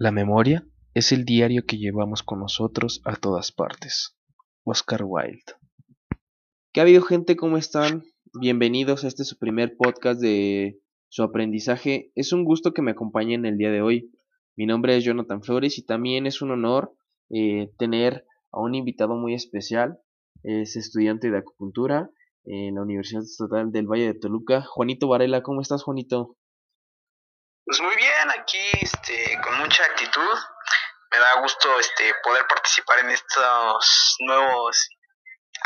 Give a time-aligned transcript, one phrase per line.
[0.00, 0.64] La memoria
[0.94, 4.16] es el diario que llevamos con nosotros a todas partes.
[4.62, 5.42] Oscar Wilde.
[6.72, 7.34] ¿Qué ha habido gente?
[7.34, 8.04] ¿Cómo están?
[8.32, 10.78] Bienvenidos a este su primer podcast de
[11.08, 12.12] su aprendizaje.
[12.14, 14.12] Es un gusto que me acompañen el día de hoy.
[14.54, 16.94] Mi nombre es Jonathan Flores y también es un honor
[17.30, 19.98] eh, tener a un invitado muy especial.
[20.44, 22.08] Es estudiante de acupuntura
[22.44, 24.62] en la Universidad Estatal del Valle de Toluca.
[24.62, 26.36] Juanito Varela, ¿cómo estás, Juanito?
[27.68, 30.36] Pues muy bien, aquí este, con mucha actitud.
[31.10, 34.88] Me da gusto este, poder participar en estos nuevos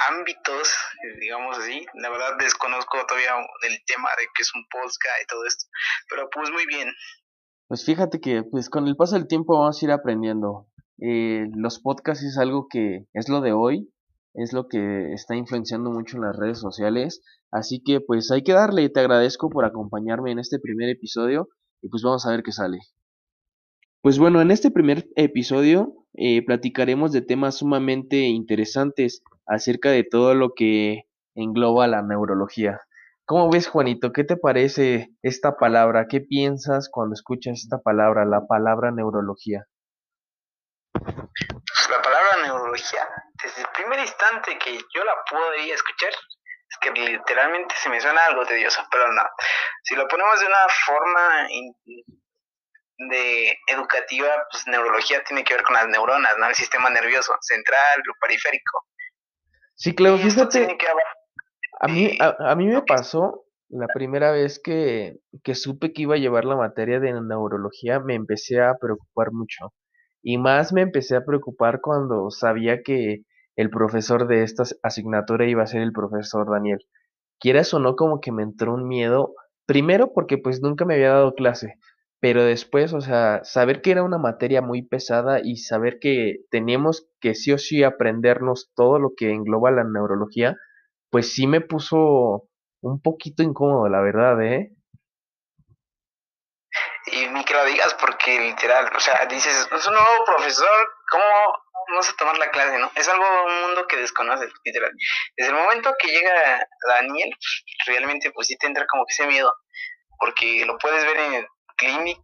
[0.09, 0.73] ámbitos,
[1.21, 1.85] digamos así.
[1.95, 3.33] La verdad desconozco todavía
[3.69, 5.65] el tema de que es un podcast y todo esto,
[6.09, 6.93] pero pues muy bien.
[7.69, 10.69] Pues fíjate que pues con el paso del tiempo vamos a ir aprendiendo.
[11.01, 13.93] Eh, los podcasts es algo que es lo de hoy,
[14.35, 18.53] es lo que está influenciando mucho en las redes sociales, así que pues hay que
[18.53, 18.89] darle.
[18.89, 21.49] Te agradezco por acompañarme en este primer episodio
[21.83, 22.79] y pues vamos a ver qué sale.
[24.01, 30.35] Pues bueno, en este primer episodio eh, platicaremos de temas sumamente interesantes acerca de todo
[30.35, 32.81] lo que engloba la neurología.
[33.25, 34.13] ¿Cómo ves, Juanito?
[34.13, 36.07] ¿Qué te parece esta palabra?
[36.09, 39.67] ¿Qué piensas cuando escuchas esta palabra, la palabra neurología?
[40.93, 43.09] Pues la palabra neurología,
[43.43, 46.42] desde el primer instante que yo la podría escuchar, es
[46.81, 49.23] que literalmente se me suena algo tedioso, pero no.
[49.83, 51.49] Si lo ponemos de una forma
[53.09, 56.49] de educativa, pues neurología tiene que ver con las neuronas, ¿no?
[56.49, 58.87] El sistema nervioso central, lo periférico.
[59.75, 60.77] Sí, claro, fíjate.
[61.81, 66.19] A mí, a, mí me pasó la primera vez que, que supe que iba a
[66.19, 69.73] llevar la materia de neurología, me empecé a preocupar mucho.
[70.23, 73.23] Y más me empecé a preocupar cuando sabía que
[73.57, 76.87] el profesor de esta asignatura iba a ser el profesor Daniel.
[77.39, 79.35] Quieras o no, como que me entró un miedo,
[79.67, 81.79] primero porque pues nunca me había dado clase,
[82.21, 87.09] pero después, o sea, saber que era una materia muy pesada y saber que teníamos
[87.21, 90.57] que sí o sí aprendernos todo lo que engloba la neurología,
[91.11, 92.49] pues sí me puso
[92.81, 94.73] un poquito incómodo, la verdad, ¿eh?
[97.13, 100.69] Y ni que lo digas porque literal, o sea, dices, es un nuevo profesor,
[101.11, 101.25] ¿cómo
[101.93, 102.91] vamos a tomar la clase, no?
[102.97, 104.91] Es algo, un mundo que desconoces, literal.
[105.37, 107.31] Desde el momento que llega Daniel,
[107.87, 109.53] realmente pues sí te entra como que ese miedo,
[110.19, 112.23] porque lo puedes ver en clínica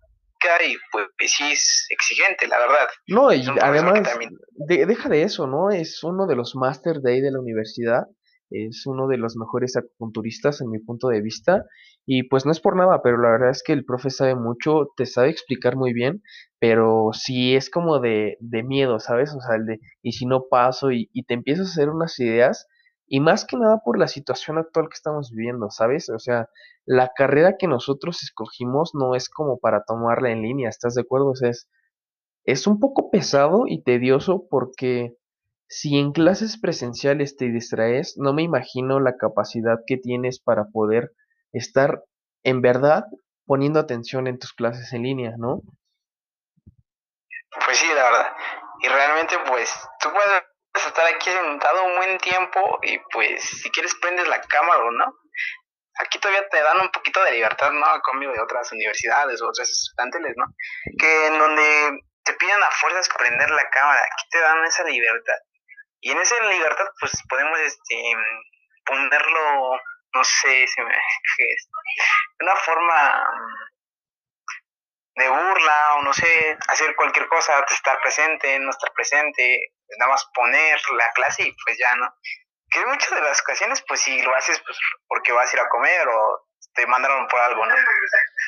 [0.65, 2.89] y pues, sí es exigente, la verdad.
[3.09, 4.03] No, y además,
[4.57, 5.71] deja de eso, ¿no?
[5.71, 8.05] Es uno de los Master Day de la universidad,
[8.51, 11.65] es uno de los mejores acupunturistas en mi punto de vista,
[12.11, 14.89] y pues no es por nada, pero la verdad es que el profe sabe mucho,
[14.97, 16.23] te sabe explicar muy bien,
[16.59, 19.35] pero sí es como de, de miedo, ¿sabes?
[19.35, 22.19] O sea, el de, y si no paso, y, y te empiezas a hacer unas
[22.19, 22.67] ideas,
[23.07, 26.09] y más que nada por la situación actual que estamos viviendo, ¿sabes?
[26.09, 26.49] O sea,
[26.87, 31.29] la carrera que nosotros escogimos no es como para tomarla en línea, ¿estás de acuerdo?
[31.33, 31.69] O sea, es,
[32.45, 35.15] es un poco pesado y tedioso porque
[35.69, 41.13] si en clases presenciales te distraes, no me imagino la capacidad que tienes para poder
[41.53, 42.03] estar
[42.45, 43.05] en verdad
[43.47, 45.63] poniendo atención en tus clases en línea, ¿no?
[47.65, 48.37] Pues sí, la verdad.
[48.81, 50.43] Y realmente, pues, tú puedes
[50.87, 55.05] estar aquí sentado un buen tiempo y pues si quieres prendes la cámara o no.
[56.01, 57.87] Aquí todavía te dan un poquito de libertad, ¿no?
[57.87, 60.45] A cambio de otras universidades o otras estudiantes, ¿no?
[60.99, 65.39] Que en donde te piden a fuerzas prender la cámara, aquí te dan esa libertad.
[66.01, 67.97] Y en esa libertad pues podemos este
[68.87, 69.81] ponerlo,
[70.15, 70.91] no sé, si me,
[71.39, 73.27] de una forma
[75.17, 80.25] de burla o no sé, hacer cualquier cosa, estar presente, no estar presente, nada más
[80.35, 82.07] poner la clase y pues ya, ¿no?
[82.71, 85.61] Que en muchas de las ocasiones, pues si lo haces pues porque vas a ir
[85.61, 87.75] a comer o te mandaron por algo, ¿no?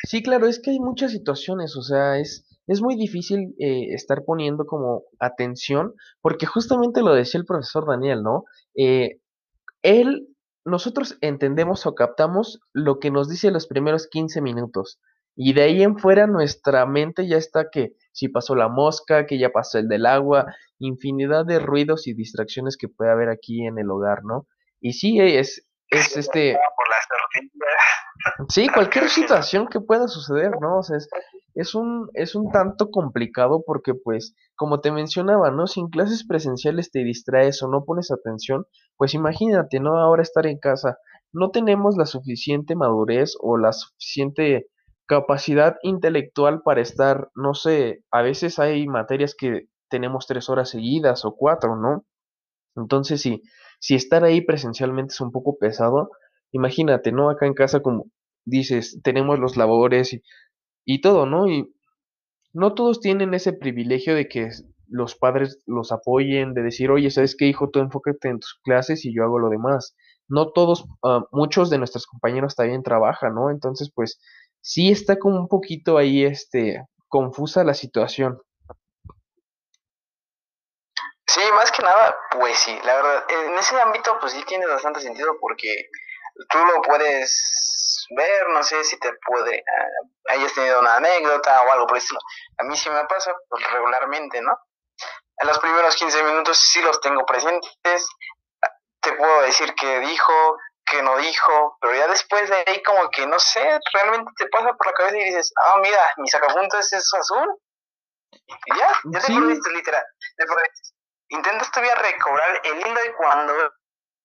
[0.05, 4.25] Sí, claro, es que hay muchas situaciones, o sea, es, es muy difícil eh, estar
[4.25, 8.45] poniendo como atención, porque justamente lo decía el profesor Daniel, ¿no?
[8.77, 9.19] Eh,
[9.83, 10.29] él,
[10.65, 15.01] nosotros entendemos o captamos lo que nos dice los primeros 15 minutos,
[15.37, 19.39] y de ahí en fuera nuestra mente ya está que si pasó la mosca, que
[19.39, 23.79] ya pasó el del agua, infinidad de ruidos y distracciones que puede haber aquí en
[23.79, 24.47] el hogar, ¿no?
[24.81, 26.57] Y sí, es, es este...
[28.49, 30.79] Sí, cualquier situación que pueda suceder, ¿no?
[30.79, 31.09] O sea, es,
[31.55, 35.67] es, un, es un tanto complicado porque, pues, como te mencionaba, ¿no?
[35.67, 38.67] Si en clases presenciales te distraes o no pones atención,
[38.97, 39.99] pues imagínate, ¿no?
[39.99, 40.99] Ahora estar en casa.
[41.33, 44.67] No tenemos la suficiente madurez o la suficiente
[45.07, 51.25] capacidad intelectual para estar, no sé, a veces hay materias que tenemos tres horas seguidas
[51.25, 52.05] o cuatro, ¿no?
[52.81, 53.43] Entonces, si,
[53.79, 56.11] si estar ahí presencialmente es un poco pesado,
[56.53, 57.31] imagínate, ¿no?
[57.31, 58.07] Acá en casa, como
[58.45, 60.19] dices, tenemos los labores
[60.85, 61.49] y, todo, ¿no?
[61.49, 61.73] Y
[62.53, 64.51] no todos tienen ese privilegio de que
[64.89, 67.71] los padres los apoyen, de decir, oye, ¿sabes qué, hijo?
[67.71, 69.95] Tú enfócate en tus clases y yo hago lo demás.
[70.29, 73.51] No todos, ah, muchos de nuestros compañeros también trabajan, ¿no?
[73.51, 74.21] Entonces, pues,
[74.61, 78.39] sí está como un poquito ahí, este, confusa la situación.
[81.31, 84.99] Sí, más que nada, pues sí, la verdad, en ese ámbito, pues sí tiene bastante
[84.99, 85.89] sentido porque
[86.49, 91.71] tú lo puedes ver, no sé si te puede, uh, hayas tenido una anécdota o
[91.71, 92.19] algo por eso.
[92.59, 94.59] A mí sí me pasa pues, regularmente, ¿no?
[95.37, 98.09] En los primeros 15 minutos sí los tengo presentes,
[99.01, 100.33] te puedo decir qué dijo,
[100.85, 104.73] qué no dijo, pero ya después de ahí como que no sé, realmente te pasa
[104.73, 107.57] por la cabeza y dices, ah, mira, mi sacapuntas es azul.
[108.33, 110.05] Y ya, ya te perdiste, literal,
[110.37, 110.80] te perdiste.
[111.31, 113.53] Intentas todavía recobrar el hilo y cuando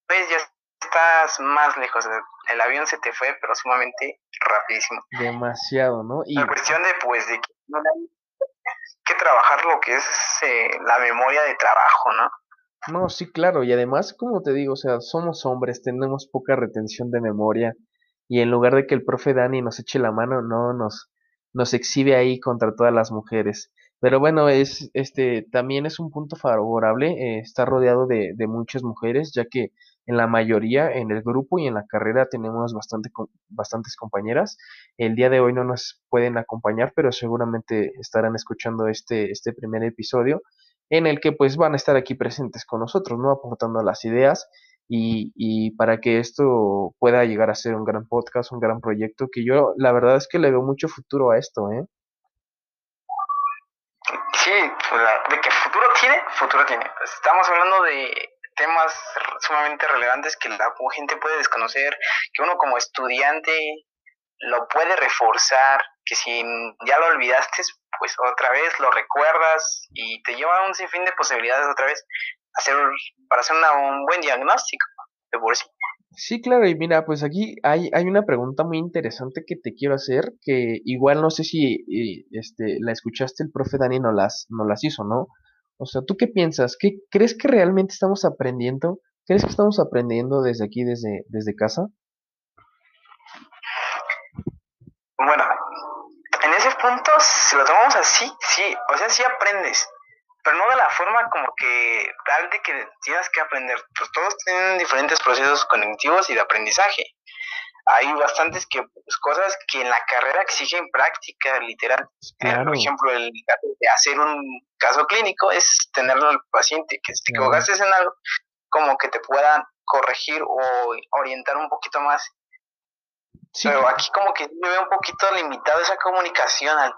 [0.09, 0.37] ves ya
[0.81, 2.07] estás más lejos.
[2.51, 5.01] El avión se te fue, pero sumamente rapidísimo.
[5.19, 6.21] Demasiado, ¿no?
[6.25, 6.35] Y...
[6.35, 7.53] La cuestión de, pues, de que,
[9.05, 10.05] que trabajar lo que es
[10.43, 12.31] eh, la memoria de trabajo, ¿no?
[12.87, 17.09] No, sí, claro, y además, como te digo, o sea, somos hombres, tenemos poca retención
[17.09, 17.73] de memoria,
[18.27, 21.11] y en lugar de que el profe Dani nos eche la mano, no, nos,
[21.53, 23.71] nos exhibe ahí contra todas las mujeres.
[24.05, 28.83] Pero bueno, es, este, también es un punto favorable eh, estar rodeado de, de, muchas
[28.83, 29.71] mujeres, ya que
[30.05, 33.09] en la mayoría, en el grupo y en la carrera tenemos bastante,
[33.49, 34.59] bastantes compañeras.
[34.99, 39.83] El día de hoy no nos pueden acompañar, pero seguramente estarán escuchando este, este primer
[39.83, 40.43] episodio
[40.91, 43.31] en el que pues van a estar aquí presentes con nosotros, ¿no?
[43.31, 44.47] Aportando las ideas
[44.87, 49.29] y, y, para que esto pueda llegar a ser un gran podcast, un gran proyecto,
[49.31, 51.87] que yo la verdad es que le veo mucho futuro a esto, ¿eh?
[55.30, 56.89] De que futuro tiene, futuro tiene.
[57.03, 58.94] Estamos hablando de temas
[59.42, 61.97] sumamente relevantes que la gente puede desconocer,
[62.33, 63.86] que uno como estudiante
[64.39, 66.44] lo puede reforzar, que si
[66.86, 67.63] ya lo olvidaste,
[68.00, 72.06] pues otra vez lo recuerdas y te lleva a un sinfín de posibilidades otra vez
[72.53, 72.75] hacer,
[73.30, 74.86] para hacer un buen diagnóstico
[75.31, 75.65] de por sí.
[76.11, 79.95] Sí, claro, y mira, pues aquí hay, hay una pregunta muy interesante que te quiero
[79.95, 81.85] hacer, que igual no sé si
[82.31, 85.27] este, la escuchaste, el profe Dani no las, no las hizo, ¿no?
[85.77, 86.77] O sea, ¿tú qué piensas?
[86.79, 88.99] ¿Qué, ¿Crees que realmente estamos aprendiendo?
[89.25, 91.87] ¿Crees que estamos aprendiendo desde aquí, desde, desde casa?
[95.17, 95.43] Bueno,
[96.45, 99.85] en ese punto, si lo tomamos así, sí, o sea, sí aprendes,
[100.45, 103.83] pero no de la forma como que tal de que tienes que aprender.
[103.97, 107.03] Pues todos tienen diferentes procesos cognitivos y de aprendizaje.
[107.88, 112.07] Hay bastantes que, pues, cosas que en la carrera exigen práctica, literal.
[112.39, 117.24] Eh, por ejemplo, el de hacer un caso clínico es tenerlo al paciente, que si
[117.24, 118.13] te equivocaste en algo,
[118.69, 122.24] como que te puedan corregir o orientar un poquito más.
[123.63, 126.94] Pero aquí como que me veo un poquito limitado esa comunicación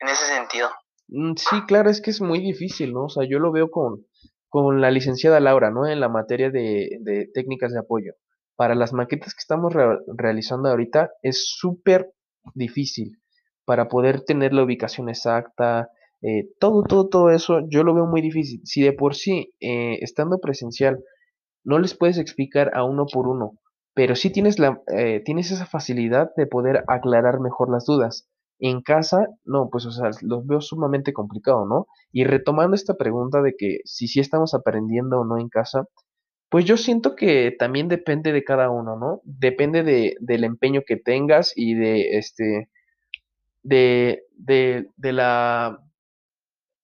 [0.00, 0.74] en ese sentido.
[1.08, 3.04] Mm, sí, claro, es que es muy difícil, ¿no?
[3.04, 4.04] O sea, yo lo veo con,
[4.48, 5.86] con la licenciada Laura, ¿no?
[5.86, 8.14] En la materia de, de técnicas de apoyo.
[8.56, 9.72] Para las maquetas que estamos
[10.16, 12.12] realizando ahorita es súper
[12.54, 13.18] difícil
[13.64, 15.90] para poder tener la ubicación exacta,
[16.22, 18.60] eh, todo, todo, todo eso, yo lo veo muy difícil.
[18.64, 21.02] Si de por sí, eh, estando presencial,
[21.64, 23.58] no les puedes explicar a uno por uno,
[23.94, 28.28] pero sí tienes, la, eh, tienes esa facilidad de poder aclarar mejor las dudas.
[28.58, 31.86] En casa, no, pues o sea, los veo sumamente complicado, ¿no?
[32.12, 35.84] Y retomando esta pregunta de que si sí estamos aprendiendo o no en casa,
[36.48, 39.20] pues yo siento que también depende de cada uno, ¿no?
[39.24, 42.70] Depende de, del empeño que tengas y de este
[43.62, 45.80] de, de, de la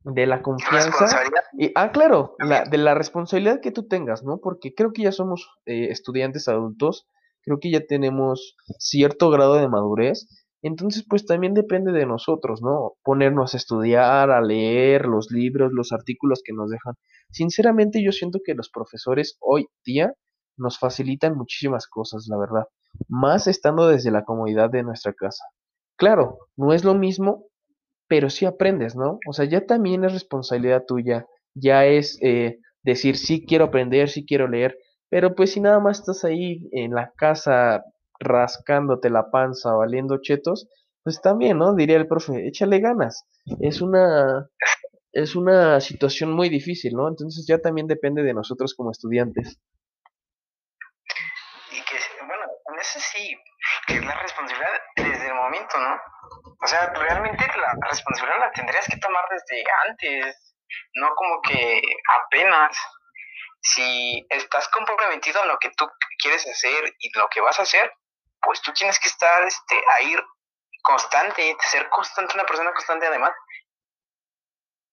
[0.04, 1.06] de la confianza
[1.56, 5.12] y ah claro la, de la responsabilidad que tú tengas no porque creo que ya
[5.12, 7.06] somos eh, estudiantes adultos
[7.42, 10.26] creo que ya tenemos cierto grado de madurez
[10.62, 12.92] entonces, pues también depende de nosotros, ¿no?
[13.02, 16.94] Ponernos a estudiar, a leer los libros, los artículos que nos dejan.
[17.30, 20.14] Sinceramente, yo siento que los profesores hoy día
[20.56, 22.64] nos facilitan muchísimas cosas, la verdad.
[23.08, 25.44] Más estando desde la comodidad de nuestra casa.
[25.96, 27.46] Claro, no es lo mismo,
[28.06, 29.18] pero sí aprendes, ¿no?
[29.28, 31.26] O sea, ya también es responsabilidad tuya.
[31.54, 34.78] Ya es eh, decir, sí quiero aprender, sí quiero leer.
[35.08, 37.82] Pero pues si nada más estás ahí en la casa
[38.22, 40.68] rascándote la panza, valiendo chetos,
[41.02, 41.74] pues también, ¿no?
[41.74, 43.26] Diría el profe, échale ganas.
[43.60, 44.48] Es una,
[45.12, 47.08] es una situación muy difícil, ¿no?
[47.08, 49.58] Entonces ya también depende de nosotros como estudiantes.
[51.70, 53.36] Y que, bueno, en eso sí,
[53.86, 55.96] que es la responsabilidad desde el momento, ¿no?
[56.62, 60.54] O sea, realmente la responsabilidad la tendrías que tomar desde antes,
[60.94, 61.82] no como que
[62.24, 62.76] apenas.
[63.64, 65.86] Si estás comprometido en lo que tú
[66.18, 67.92] quieres hacer y lo que vas a hacer,
[68.42, 70.22] pues tú tienes que estar este, a ir
[70.82, 73.32] constante, ser constante, una persona constante además,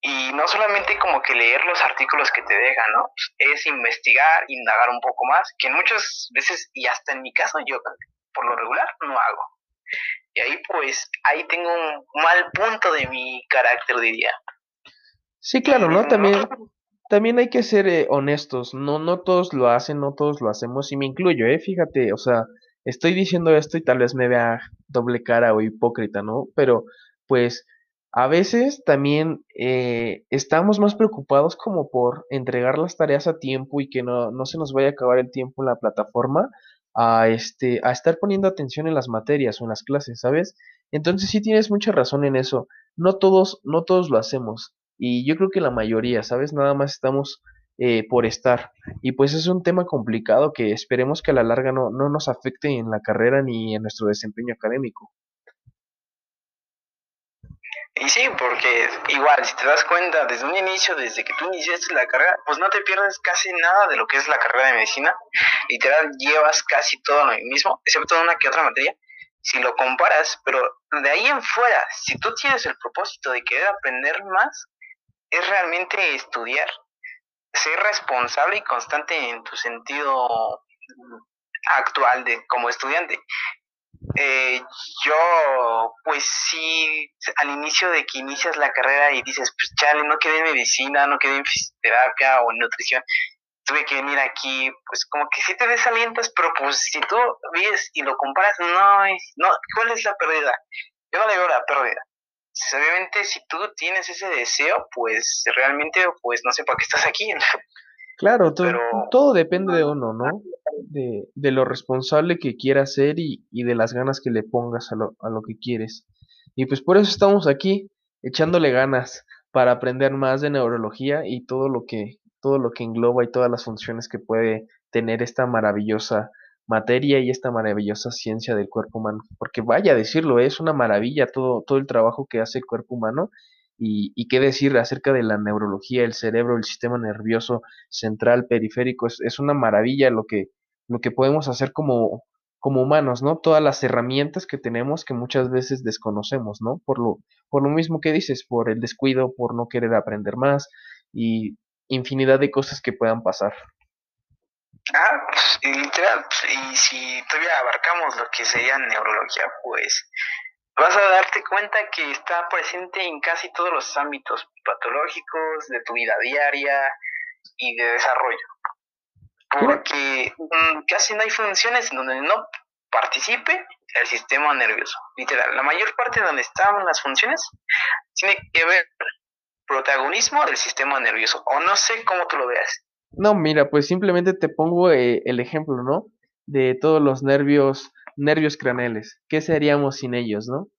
[0.02, 3.10] Y no solamente como que leer los artículos que te dejan, ¿no?
[3.38, 7.80] Es investigar, indagar un poco más, que muchas veces, y hasta en mi caso, yo
[8.34, 9.44] por lo regular no hago.
[10.34, 14.32] Y ahí pues, ahí tengo un mal punto de mi carácter, diría.
[15.40, 16.08] Sí, claro, ¿no?
[16.08, 16.48] También,
[17.10, 20.92] también hay que ser eh, honestos, no, no todos lo hacen, no todos lo hacemos,
[20.94, 21.60] y me incluyo, ¿eh?
[21.60, 22.44] Fíjate, o sea,
[22.86, 26.48] estoy diciendo esto y tal vez me vea doble cara o hipócrita, ¿no?
[26.56, 26.86] Pero
[27.28, 27.66] pues
[28.12, 33.90] a veces también eh, estamos más preocupados como por entregar las tareas a tiempo y
[33.90, 36.50] que no, no se nos vaya a acabar el tiempo en la plataforma
[36.96, 40.56] a, este, a estar poniendo atención en las materias o en las clases, ¿sabes?
[40.92, 42.68] Entonces sí tienes mucha razón en eso.
[42.96, 44.74] No todos, no todos lo hacemos.
[44.98, 46.52] Y yo creo que la mayoría, ¿sabes?
[46.52, 47.42] Nada más estamos
[47.82, 48.72] eh, por estar.
[49.02, 52.28] Y pues es un tema complicado que esperemos que a la larga no, no nos
[52.28, 55.14] afecte en la carrera ni en nuestro desempeño académico.
[57.96, 61.94] Y sí, porque igual, si te das cuenta, desde un inicio, desde que tú iniciaste
[61.94, 64.74] la carrera, pues no te pierdes casi nada de lo que es la carrera de
[64.74, 65.16] medicina.
[65.70, 68.94] Literal, llevas casi todo lo mismo, excepto una que otra materia.
[69.42, 70.62] Si lo comparas, pero
[71.02, 74.66] de ahí en fuera, si tú tienes el propósito de querer aprender más,
[75.30, 76.70] es realmente estudiar
[77.54, 80.64] ser responsable y constante en tu sentido
[81.76, 83.20] actual de como estudiante.
[84.16, 84.62] Eh,
[85.06, 90.18] yo, pues sí, al inicio de que inicias la carrera y dices, pues chale, no
[90.18, 93.04] quedé en medicina, no quedé en fisioterapia o en nutrición,
[93.66, 97.18] tuve que venir aquí, pues como que sí te desalientas, pero pues si tú
[97.54, 100.58] ves y lo comparas, no, no, ¿cuál es la pérdida?
[101.12, 102.02] Yo no le veo la pérdida
[102.74, 107.30] obviamente si tú tienes ese deseo, pues realmente, pues no sé para qué estás aquí.
[108.18, 108.74] Claro, todo,
[109.12, 110.42] todo depende de uno, ¿no?
[110.90, 114.92] De, de lo responsable que quieras ser y, y, de las ganas que le pongas
[114.92, 116.06] a lo, a lo que quieres.
[116.54, 117.90] Y pues por eso estamos aquí,
[118.22, 123.24] echándole ganas para aprender más de neurología y todo lo que, todo lo que engloba
[123.24, 126.30] y todas las funciones que puede tener esta maravillosa
[126.70, 129.20] materia y esta maravillosa ciencia del cuerpo humano.
[129.38, 132.96] Porque vaya a decirlo, es una maravilla todo, todo el trabajo que hace el cuerpo
[132.96, 133.32] humano
[133.78, 139.20] y, qué decir acerca de la neurología, el cerebro, el sistema nervioso central, periférico, es,
[139.22, 140.48] es, una maravilla lo que,
[140.90, 142.24] lo que podemos hacer como,
[142.60, 143.38] como humanos, ¿no?
[143.38, 146.82] Todas las herramientas que tenemos que muchas veces desconocemos, ¿no?
[146.86, 150.68] Por lo, por lo mismo que dices, por el descuido, por no querer aprender más
[151.14, 151.56] y
[151.88, 153.54] infinidad de cosas que puedan pasar.
[154.94, 160.10] Ah, pues, literal, pues, y si todavía abarcamos lo que sería neurología, pues
[160.76, 165.94] vas a darte cuenta que está presente en casi todos los ámbitos patológicos de tu
[165.94, 166.92] vida diaria
[167.58, 168.48] y de desarrollo.
[169.50, 172.48] Porque mm, casi no hay funciones en donde no
[172.90, 173.66] participe
[174.00, 174.98] el sistema nervioso.
[175.18, 177.42] Literal, la mayor parte de donde están las funciones
[178.14, 178.88] tiene que ver
[179.68, 181.44] protagonismo del sistema nervioso.
[181.46, 182.84] O no sé cómo tú lo veas.
[183.12, 186.08] No, mira, pues simplemente te pongo eh, el ejemplo, ¿no?
[186.46, 189.20] De todos los nervios, nervios craneales.
[189.28, 190.70] ¿Qué seríamos sin ellos, no?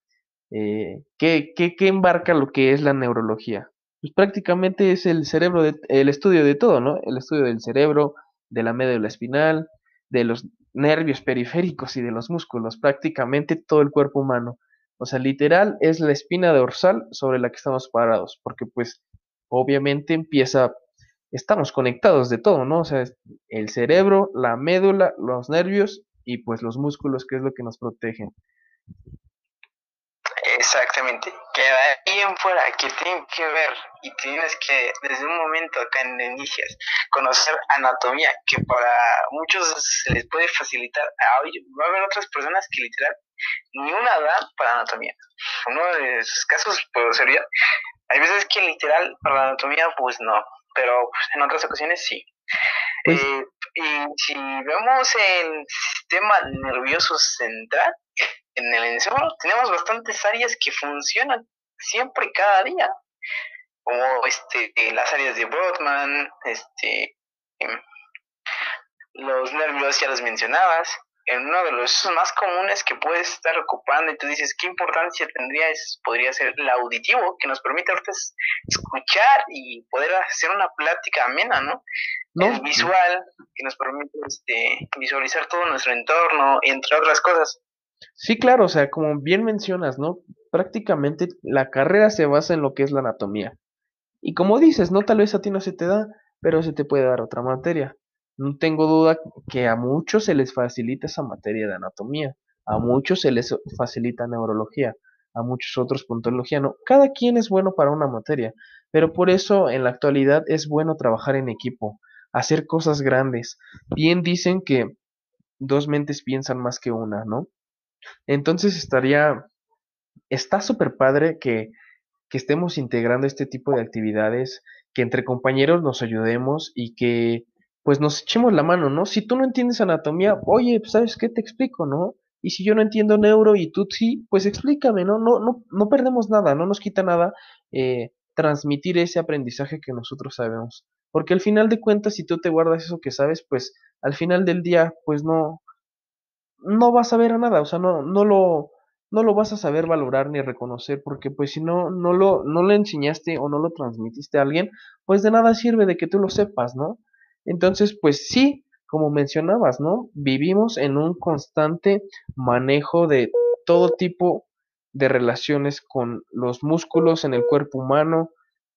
[0.51, 3.69] Eh, ¿qué, qué, qué, embarca lo que es la neurología?
[4.01, 6.97] Pues prácticamente es el cerebro, de, el estudio de todo, ¿no?
[7.03, 8.15] El estudio del cerebro,
[8.49, 9.67] de la médula espinal,
[10.09, 14.57] de los nervios periféricos y de los músculos, prácticamente todo el cuerpo humano.
[14.97, 19.01] O sea, literal es la espina dorsal sobre la que estamos parados, porque pues
[19.49, 20.73] obviamente empieza
[21.31, 22.81] estamos conectados de todo, ¿no?
[22.81, 23.03] O sea,
[23.49, 27.77] el cerebro, la médula, los nervios y pues los músculos, que es lo que nos
[27.77, 28.29] protegen.
[30.57, 33.69] Exactamente, que ahí en fuera, que tienen que ver
[34.01, 36.77] y tienes que, desde un momento acá en inicias,
[37.09, 38.91] conocer anatomía, que para
[39.31, 39.73] muchos
[40.03, 41.03] se les puede facilitar.
[41.03, 43.15] Va a haber otras personas que literal
[43.73, 45.13] ni una dan para anatomía.
[45.67, 47.27] Uno de esos casos puede ser
[48.09, 52.23] Hay veces que literal para la anatomía, pues no, pero pues, en otras ocasiones sí.
[53.03, 53.83] Pues eh, y
[54.17, 57.93] si vemos el sistema nervioso central,
[58.55, 61.47] en el encéfalo tenemos bastantes áreas que funcionan
[61.77, 62.89] siempre cada día,
[63.83, 67.17] como este las áreas de Brodmann, este
[69.13, 74.11] los nervios ya los mencionabas, en uno de los más comunes que puedes estar ocupando
[74.11, 75.69] y tú dices, ¿qué importancia tendría?
[75.69, 78.11] Es, podría ser el auditivo, que nos permite ahorita
[78.67, 81.83] escuchar y poder hacer una plática amena, ¿no?
[82.35, 87.61] El visual, que nos permite este, visualizar todo nuestro entorno, entre otras cosas.
[88.15, 90.19] Sí, claro, o sea, como bien mencionas, ¿no?
[90.49, 93.53] Prácticamente la carrera se basa en lo que es la anatomía.
[94.21, 96.07] Y como dices, no tal vez a ti no se te da,
[96.41, 97.95] pero se te puede dar otra materia.
[98.37, 99.19] No tengo duda
[99.49, 102.35] que a muchos se les facilita esa materia de anatomía,
[102.65, 104.95] a muchos se les facilita neurología,
[105.33, 106.75] a muchos otros puntología, no.
[106.85, 108.53] Cada quien es bueno para una materia,
[108.91, 111.99] Pero por eso en la actualidad es bueno trabajar en equipo,
[112.33, 113.57] hacer cosas grandes.
[113.95, 114.97] Bien dicen que
[115.59, 117.47] dos mentes piensan más que una, ¿no?
[118.27, 119.45] Entonces estaría,
[120.29, 121.69] está súper padre que,
[122.29, 124.61] que estemos integrando este tipo de actividades,
[124.93, 127.45] que entre compañeros nos ayudemos y que
[127.83, 129.05] pues nos echemos la mano, ¿no?
[129.05, 131.29] Si tú no entiendes anatomía, oye, pues, ¿sabes qué?
[131.29, 132.15] Te explico, ¿no?
[132.41, 135.19] Y si yo no entiendo neuro y tú sí, pues explícame, ¿no?
[135.19, 137.33] No, no, no perdemos nada, no nos quita nada
[137.71, 140.85] eh, transmitir ese aprendizaje que nosotros sabemos.
[141.11, 144.45] Porque al final de cuentas, si tú te guardas eso que sabes, pues al final
[144.45, 145.61] del día, pues no,
[146.59, 148.71] no vas a ver a nada, o sea, no, no lo,
[149.11, 152.63] no lo vas a saber valorar ni reconocer, porque pues si no, no lo, no
[152.63, 154.69] le enseñaste o no lo transmitiste a alguien,
[155.05, 156.99] pues de nada sirve de que tú lo sepas, ¿no?
[157.45, 160.09] Entonces, pues sí, como mencionabas, ¿no?
[160.13, 162.03] Vivimos en un constante
[162.35, 163.31] manejo de
[163.65, 164.45] todo tipo
[164.93, 168.29] de relaciones con los músculos en el cuerpo humano,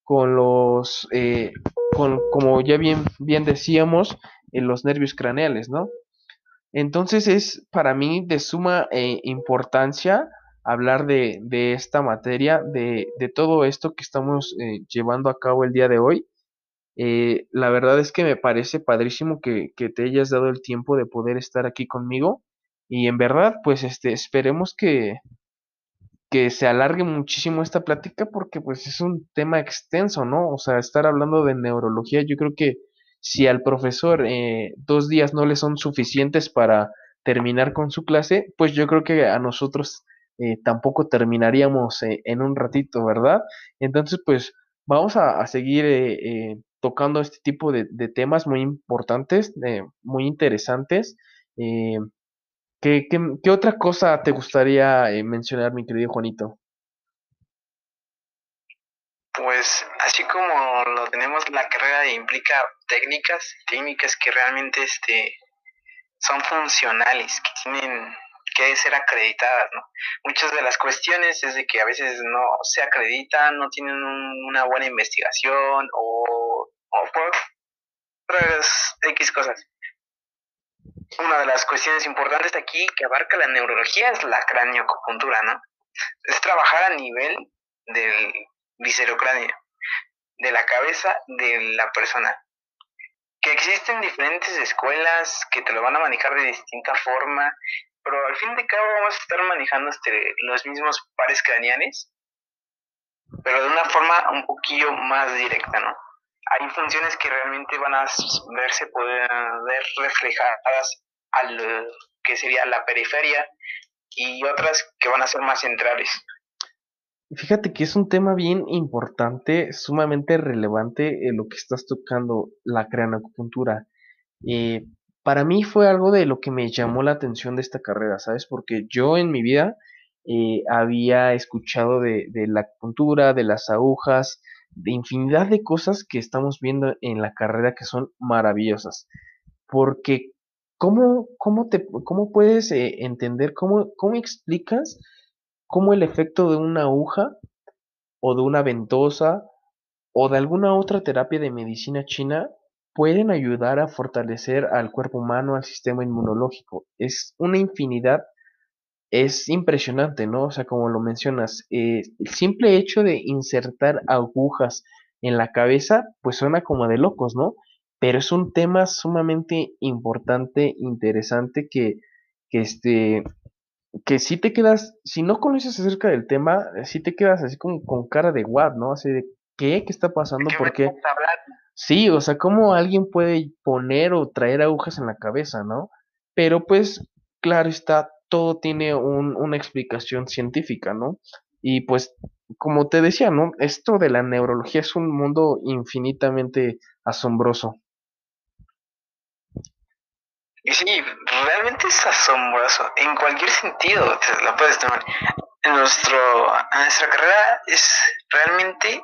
[0.04, 1.52] con los, eh,
[1.96, 4.16] con, como ya bien, bien decíamos,
[4.52, 5.88] en los nervios craneales, ¿no?
[6.72, 10.28] Entonces es para mí de suma eh, importancia
[10.64, 15.64] hablar de, de, esta materia, de, de, todo esto que estamos eh, llevando a cabo
[15.64, 16.26] el día de hoy.
[16.96, 20.96] Eh, la verdad es que me parece padrísimo que, que, te hayas dado el tiempo
[20.96, 22.42] de poder estar aquí conmigo
[22.88, 25.16] y en verdad pues este esperemos que,
[26.30, 30.50] que se alargue muchísimo esta plática porque pues es un tema extenso, ¿no?
[30.50, 32.74] O sea, estar hablando de neurología yo creo que
[33.20, 36.90] si al profesor eh, dos días no le son suficientes para
[37.24, 40.04] terminar con su clase, pues yo creo que a nosotros
[40.38, 43.40] eh, tampoco terminaríamos eh, en un ratito, ¿verdad?
[43.80, 44.52] Entonces, pues
[44.86, 45.84] vamos a, a seguir
[46.84, 49.54] tocando este tipo de, temas muy importantes,
[50.02, 51.16] muy interesantes.
[51.56, 56.58] ¿qué, qué, otra cosa te gustaría mencionar, mi querido Juanito?
[59.32, 62.54] Pues así como lo tenemos, la carrera implica
[62.86, 65.38] técnicas, técnicas que realmente este,
[66.18, 68.14] son funcionales, que tienen
[68.54, 69.82] que ser acreditadas, ¿no?
[70.24, 73.96] Muchas de las cuestiones es de que a veces no se acreditan, no tienen
[74.48, 76.63] una buena investigación o,
[76.94, 77.32] o por
[78.28, 79.66] otras X cosas.
[81.18, 85.60] Una de las cuestiones importantes aquí que abarca la neurología es la craneoacupuntura, ¿no?
[86.22, 87.36] Es trabajar a nivel
[87.86, 88.32] del
[88.78, 89.54] viscerocráneo,
[90.38, 92.36] de la cabeza de la persona.
[93.40, 97.54] Que existen diferentes escuelas que te lo van a manejar de distinta forma,
[98.02, 102.10] pero al fin de cabo vamos a estar manejando este, los mismos pares craneales,
[103.42, 105.96] pero de una forma un poquillo más directa, ¿no?
[106.50, 108.06] Hay funciones que realmente van a
[108.56, 109.28] verse poder
[109.66, 111.88] ver reflejadas al
[112.22, 113.46] que sería la periferia
[114.10, 116.08] y otras que van a ser más centrales.
[117.34, 123.86] Fíjate que es un tema bien importante, sumamente relevante lo que estás tocando, la cranoacupuntura.
[124.46, 124.84] Eh,
[125.22, 128.46] para mí fue algo de lo que me llamó la atención de esta carrera, ¿sabes?
[128.46, 129.76] Porque yo en mi vida
[130.26, 134.42] eh, había escuchado de, de, la acupuntura, de las agujas,
[134.74, 139.08] de infinidad de cosas que estamos viendo en la carrera que son maravillosas.
[139.68, 140.32] Porque,
[140.78, 144.98] ¿cómo, cómo, te, cómo puedes eh, entender, cómo, cómo explicas
[145.66, 147.36] cómo el efecto de una aguja
[148.20, 149.44] o de una ventosa
[150.12, 152.48] o de alguna otra terapia de medicina china
[152.94, 156.84] pueden ayudar a fortalecer al cuerpo humano, al sistema inmunológico.
[156.96, 158.22] Es una infinidad,
[159.14, 160.46] es impresionante, ¿no?
[160.46, 164.82] O sea, como lo mencionas, eh, el simple hecho de insertar agujas
[165.22, 167.54] en la cabeza, pues suena como de locos, ¿no?
[168.00, 172.00] Pero es un tema sumamente importante, interesante, que,
[172.50, 173.22] que este,
[174.04, 177.84] que si te quedas, si no conoces acerca del tema, si te quedas así como
[177.84, 178.94] con cara de what, ¿no?
[178.94, 179.24] Así de,
[179.56, 179.84] ¿qué?
[179.86, 180.50] ¿Qué está pasando?
[180.58, 180.90] ¿Por qué?
[181.74, 185.90] Sí, o sea, ¿cómo alguien puede poner o traer agujas en la cabeza, ¿no?
[186.34, 187.08] Pero pues,
[187.40, 191.20] claro está, todo tiene un, una explicación científica, ¿no?
[191.62, 192.16] Y pues,
[192.58, 193.52] como te decía, ¿no?
[193.60, 197.76] Esto de la neurología es un mundo infinitamente asombroso.
[200.64, 201.00] Sí,
[201.44, 202.90] realmente es asombroso.
[202.96, 205.04] En cualquier sentido lo puedes tomar.
[205.62, 206.18] En, nuestro,
[206.72, 209.00] en nuestra carrera es realmente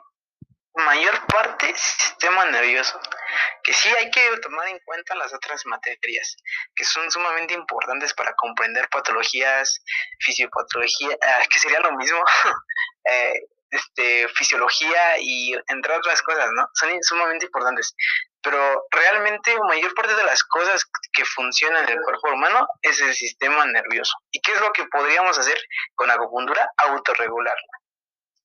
[0.74, 2.98] mayor parte sistema nervioso.
[3.62, 6.36] Que sí hay que tomar en cuenta las otras materias,
[6.74, 9.82] que son sumamente importantes para comprender patologías,
[10.20, 12.18] fisiopatología, ah, que sería lo mismo,
[13.04, 13.32] eh,
[13.70, 16.68] este, fisiología y entre otras cosas, ¿no?
[16.74, 17.94] Son sumamente importantes.
[18.42, 23.14] Pero realmente mayor parte de las cosas que funcionan en el cuerpo humano es el
[23.14, 24.14] sistema nervioso.
[24.32, 25.58] ¿Y qué es lo que podríamos hacer
[25.94, 26.68] con acupuntura?
[26.78, 27.68] Autorregularla.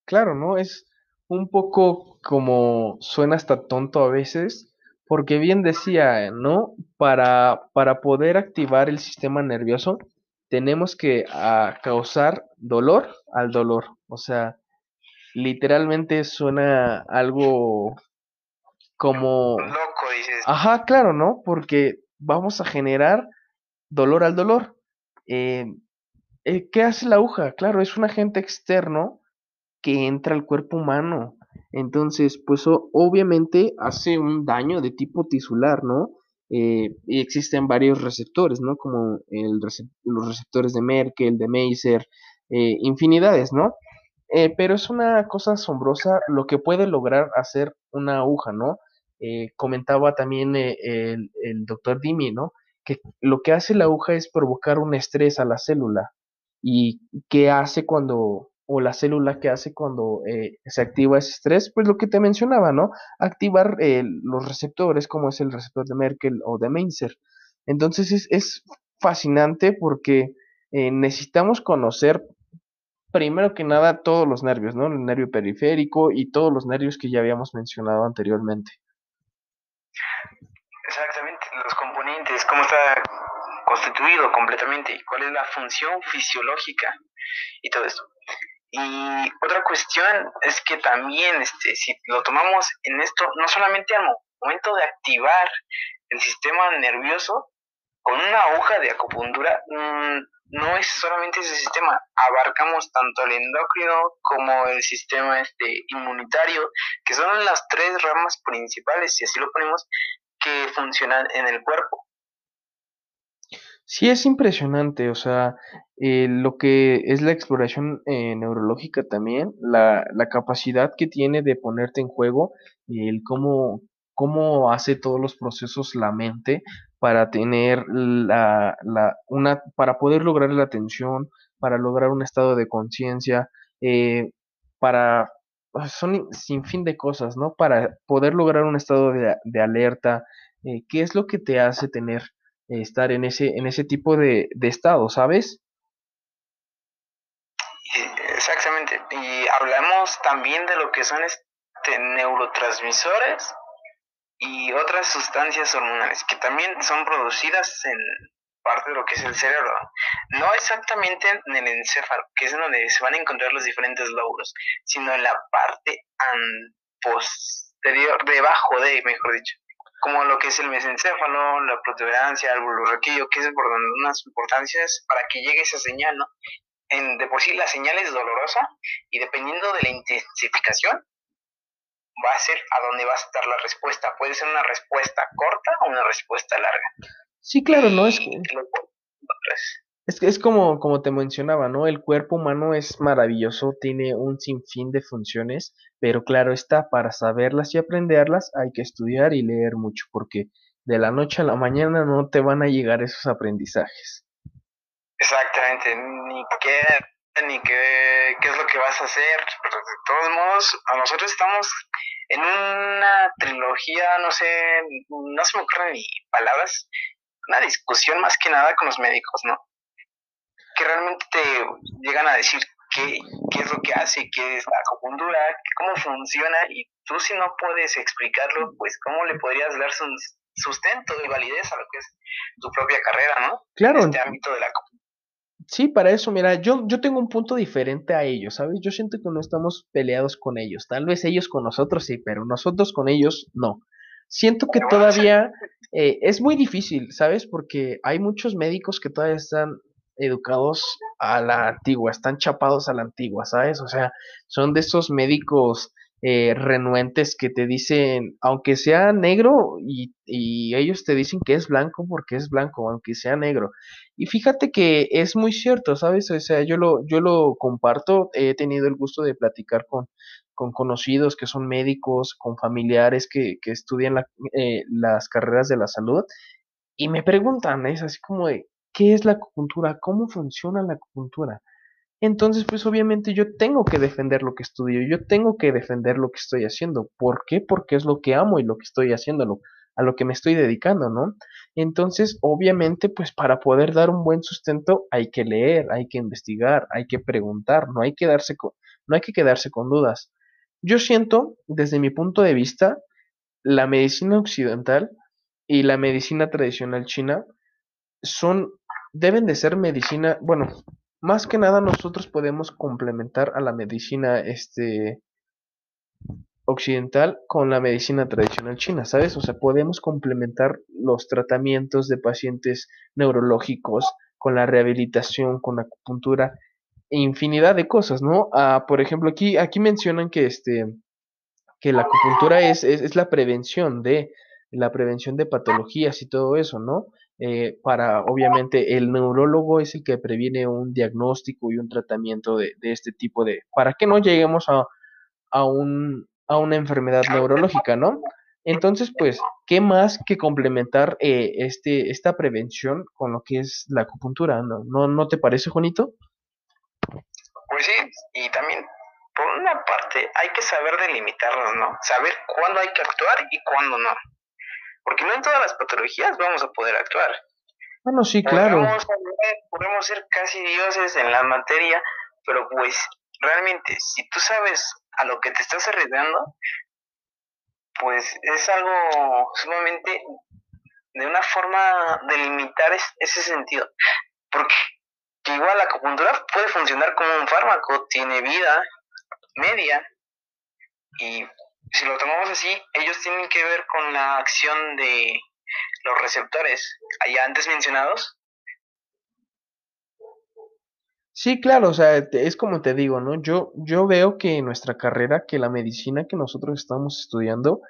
[0.05, 0.57] Claro, ¿no?
[0.57, 0.85] Es
[1.27, 4.73] un poco como suena hasta tonto a veces,
[5.07, 6.73] porque bien decía, ¿no?
[6.97, 9.99] Para, para poder activar el sistema nervioso,
[10.49, 13.85] tenemos que ah, causar dolor al dolor.
[14.07, 14.57] O sea,
[15.33, 17.95] literalmente suena algo
[18.97, 19.57] como...
[19.59, 20.43] Loco, dices.
[20.45, 21.41] Ajá, claro, ¿no?
[21.43, 23.27] Porque vamos a generar
[23.89, 24.75] dolor al dolor.
[25.27, 25.65] Eh,
[26.43, 27.53] eh, ¿Qué hace la aguja?
[27.53, 29.19] Claro, es un agente externo
[29.85, 31.37] que entra al cuerpo humano.
[31.71, 36.09] Entonces, pues obviamente hace un daño de tipo tisular, ¿no?
[36.49, 38.77] Eh, y existen varios receptores, ¿no?
[38.77, 42.07] Como los receptores de Merkel, de Meiser,
[42.49, 43.73] infinidades, ¿no?
[44.57, 48.79] pero es una cosa asombrosa lo que puede lograr hacer una aguja, ¿no?
[49.55, 52.51] comentaba también el, el doctor Dimi, ¿no?
[52.83, 56.11] Que lo que hace la aguja es provocar un estrés a la célula
[56.61, 61.71] y qué hace cuando, o la célula que hace cuando eh, se activa ese estrés,
[61.73, 62.91] pues lo que te mencionaba, ¿no?
[63.19, 67.17] Activar eh, los receptores, como es el receptor de Merkel o de Mainzer.
[67.65, 68.63] Entonces es, es
[68.99, 70.33] fascinante porque
[70.71, 72.23] eh, necesitamos conocer
[73.11, 74.87] primero que nada todos los nervios, ¿no?
[74.87, 78.71] El nervio periférico y todos los nervios que ya habíamos mencionado anteriormente.
[80.87, 83.01] Exactamente, los componentes, cómo está
[83.65, 86.93] constituido completamente cuál es la función fisiológica
[87.61, 88.03] y todo esto.
[88.77, 94.05] Y otra cuestión es que también, este, si lo tomamos en esto, no solamente al
[94.41, 95.49] momento de activar
[96.09, 97.51] el sistema nervioso,
[98.01, 100.19] con una aguja de acupuntura, mm,
[100.51, 106.69] no es solamente ese sistema, abarcamos tanto el endocrino como el sistema este, inmunitario,
[107.03, 109.87] que son las tres ramas principales, si así lo ponemos,
[110.39, 112.04] que funcionan en el cuerpo.
[113.87, 115.55] Sí, es impresionante, o sea,
[115.97, 121.55] eh, lo que es la exploración eh, neurológica también, la, la, capacidad que tiene de
[121.55, 122.53] ponerte en juego,
[122.87, 123.81] el cómo,
[124.15, 126.63] cómo hace todos los procesos la mente
[126.99, 132.67] para tener la, la, una, para poder lograr la atención, para lograr un estado de
[132.67, 133.49] conciencia,
[133.81, 134.31] eh,
[134.79, 135.29] para,
[135.87, 137.53] son sin fin de cosas, ¿no?
[137.55, 140.23] Para poder lograr un estado de, de alerta,
[140.89, 142.23] ¿qué es lo que te hace tener
[142.67, 145.61] estar en ese, en ese tipo de, de estado, ¿sabes?
[148.29, 149.01] Exactamente.
[149.11, 153.53] Y hablamos también de lo que son este, neurotransmisores
[154.37, 157.97] y otras sustancias hormonales que también son producidas en
[158.61, 159.71] parte de lo que es el cerebro.
[160.29, 164.09] No exactamente en el encéfalo, que es en donde se van a encontrar los diferentes
[164.09, 166.01] lóbulos, sino en la parte
[167.01, 169.55] posterior, debajo de, mejor dicho
[170.05, 175.03] como lo que es el mesencéfalo, la protuberancia, el bulborraquillo, que es por unas importancias
[175.07, 176.27] para que llegue esa señal, ¿no?
[176.89, 178.69] En, de por sí la señal es dolorosa
[179.09, 181.03] y dependiendo de la intensificación
[182.23, 184.13] va a ser a dónde va a estar la respuesta.
[184.19, 186.91] Puede ser una respuesta corta o una respuesta larga.
[187.41, 188.29] Sí, claro, no es que...
[190.05, 191.87] Es, es como, como te mencionaba, ¿no?
[191.87, 197.73] El cuerpo humano es maravilloso, tiene un sinfín de funciones, pero claro está, para saberlas
[197.73, 200.45] y aprenderlas hay que estudiar y leer mucho, porque
[200.83, 204.25] de la noche a la mañana no te van a llegar esos aprendizajes.
[205.17, 209.39] Exactamente, ni qué, ni qué, qué es lo que vas a hacer.
[209.63, 211.67] Pero de todos modos, a nosotros estamos
[212.29, 214.45] en una trilogía, no sé,
[215.09, 216.89] no se me ocurren ni palabras,
[217.47, 219.57] una discusión más que nada con los médicos, ¿no?
[220.75, 221.41] que realmente te
[222.01, 222.61] llegan a decir
[222.95, 223.19] qué,
[223.51, 225.37] qué es lo que hace, qué es la acupuntura,
[225.77, 231.27] cómo funciona, y tú si no puedes explicarlo, pues cómo le podrías dar sustento y
[231.27, 232.15] validez a lo que es
[232.59, 233.61] tu propia carrera, ¿no?
[233.75, 233.99] Claro.
[233.99, 234.95] En este ámbito de la acupuntura.
[235.67, 238.79] Sí, para eso, mira, yo, yo tengo un punto diferente a ellos, ¿sabes?
[238.81, 240.85] Yo siento que no estamos peleados con ellos.
[240.87, 243.79] Tal vez ellos con nosotros sí, pero nosotros con ellos no.
[244.27, 245.51] Siento que todavía
[245.91, 247.47] eh, es muy difícil, ¿sabes?
[247.47, 249.79] Porque hay muchos médicos que todavía están
[250.17, 253.81] educados a la antigua, están chapados a la antigua, ¿sabes?
[253.81, 254.11] O sea,
[254.47, 261.03] son de esos médicos eh, renuentes que te dicen, aunque sea negro, y, y, ellos
[261.03, 263.71] te dicen que es blanco porque es blanco, aunque sea negro.
[264.17, 266.31] Y fíjate que es muy cierto, ¿sabes?
[266.31, 270.07] O sea, yo lo, yo lo comparto, he tenido el gusto de platicar con,
[270.55, 274.17] con conocidos que son médicos, con familiares que, que estudian
[274.53, 276.23] eh, las carreras de la salud,
[276.97, 281.61] y me preguntan, es así como de, qué es la acupuntura, cómo funciona la acupuntura.
[282.21, 286.31] Entonces, pues obviamente yo tengo que defender lo que estudio, yo tengo que defender lo
[286.31, 287.09] que estoy haciendo.
[287.17, 287.61] ¿Por qué?
[287.61, 289.59] Porque es lo que amo y lo que estoy haciendo,
[289.97, 291.35] a lo que me estoy dedicando, ¿no?
[291.75, 296.87] Entonces, obviamente, pues para poder dar un buen sustento hay que leer, hay que investigar,
[296.89, 298.15] hay que preguntar, no hay
[298.57, 298.71] con,
[299.07, 300.31] no hay que quedarse con dudas.
[300.81, 302.97] Yo siento, desde mi punto de vista,
[303.61, 305.09] la medicina occidental
[305.67, 307.45] y la medicina tradicional china
[308.25, 308.71] son,
[309.15, 310.67] deben de ser medicina, bueno,
[311.21, 315.21] más que nada nosotros podemos complementar a la medicina este,
[316.65, 319.37] occidental con la medicina tradicional china, ¿sabes?
[319.37, 324.05] O sea, podemos complementar los tratamientos de pacientes neurológicos
[324.37, 326.59] con la rehabilitación, con la acupuntura,
[327.09, 328.49] infinidad de cosas, ¿no?
[328.51, 330.87] Ah, por ejemplo, aquí, aquí mencionan que, este,
[331.79, 334.33] que la acupuntura es, es, la prevención de
[334.71, 337.05] la prevención de patologías y todo eso, ¿no?
[337.37, 342.73] Eh, para, obviamente, el neurólogo es el que previene un diagnóstico y un tratamiento de,
[342.77, 344.85] de este tipo de, para que no lleguemos a,
[345.51, 348.21] a, un, a una enfermedad neurológica, ¿no?
[348.63, 354.03] Entonces, pues, ¿qué más que complementar eh, este, esta prevención con lo que es la
[354.03, 354.61] acupuntura?
[354.61, 356.13] ¿No, ¿No, ¿No te parece, Juanito?
[357.67, 357.93] Pues sí,
[358.33, 358.85] y también,
[359.35, 361.97] por una parte, hay que saber delimitarnos, ¿no?
[362.01, 364.09] Saber cuándo hay que actuar y cuándo no.
[365.05, 367.31] Porque no en todas las patologías vamos a poder actuar.
[368.03, 368.77] Bueno, sí, claro.
[368.77, 369.07] Podemos,
[369.69, 372.01] podemos ser casi dioses en la materia,
[372.45, 373.07] pero pues
[373.39, 376.55] realmente, si tú sabes a lo que te estás arriesgando,
[377.99, 380.21] pues es algo sumamente
[381.13, 383.87] de una forma de limitar ese sentido.
[384.51, 384.75] Porque
[385.45, 388.83] igual la acupuntura puede funcionar como un fármaco, tiene vida
[389.55, 390.05] media
[391.19, 391.47] y
[391.91, 395.39] si lo tomamos así, ellos tienen que ver con la acción de
[396.03, 398.37] los receptores allá antes mencionados
[401.37, 403.41] Sí, claro, o sea, es como te digo, ¿no?
[403.41, 407.81] Yo, yo veo que nuestra carrera, que la medicina que nosotros estamos estudiando,